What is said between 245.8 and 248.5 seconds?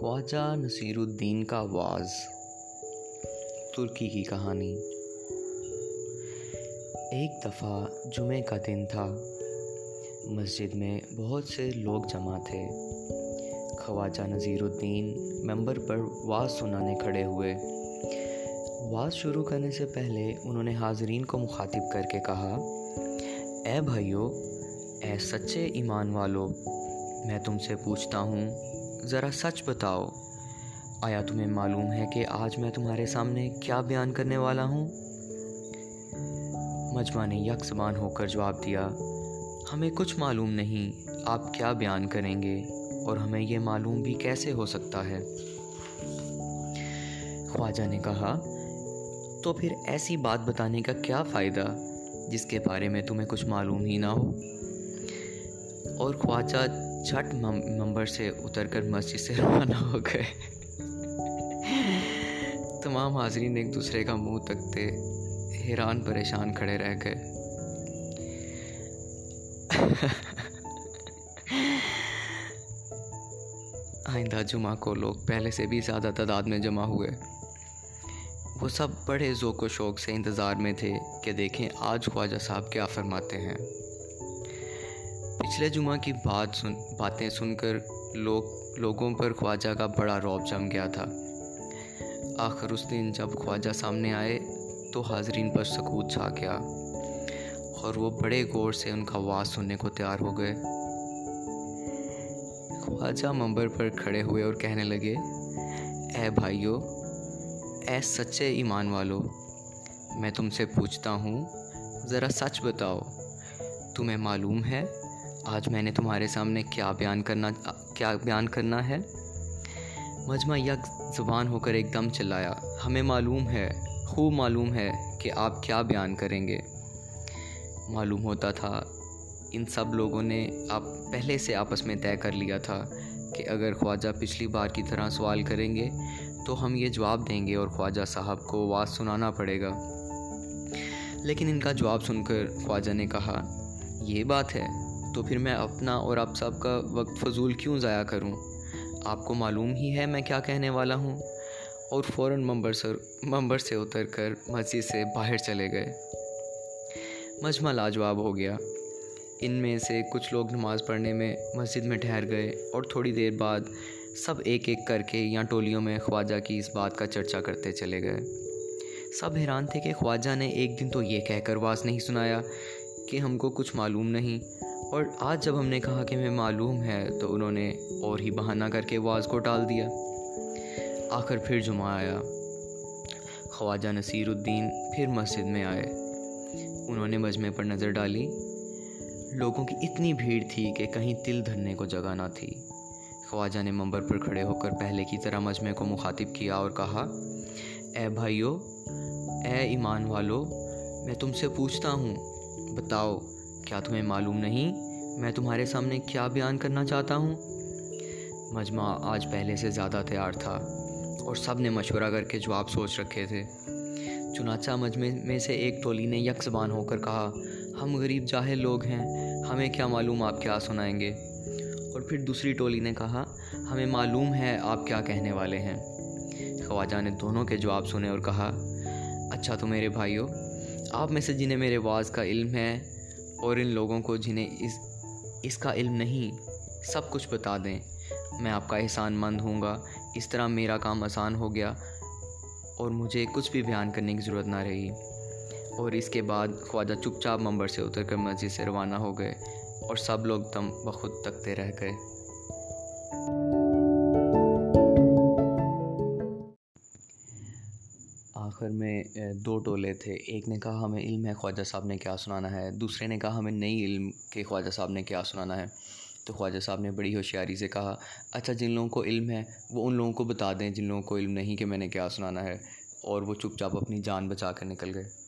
اس کے بعد خواجہ چپ چاپ ممبر سے اتر کر مسجد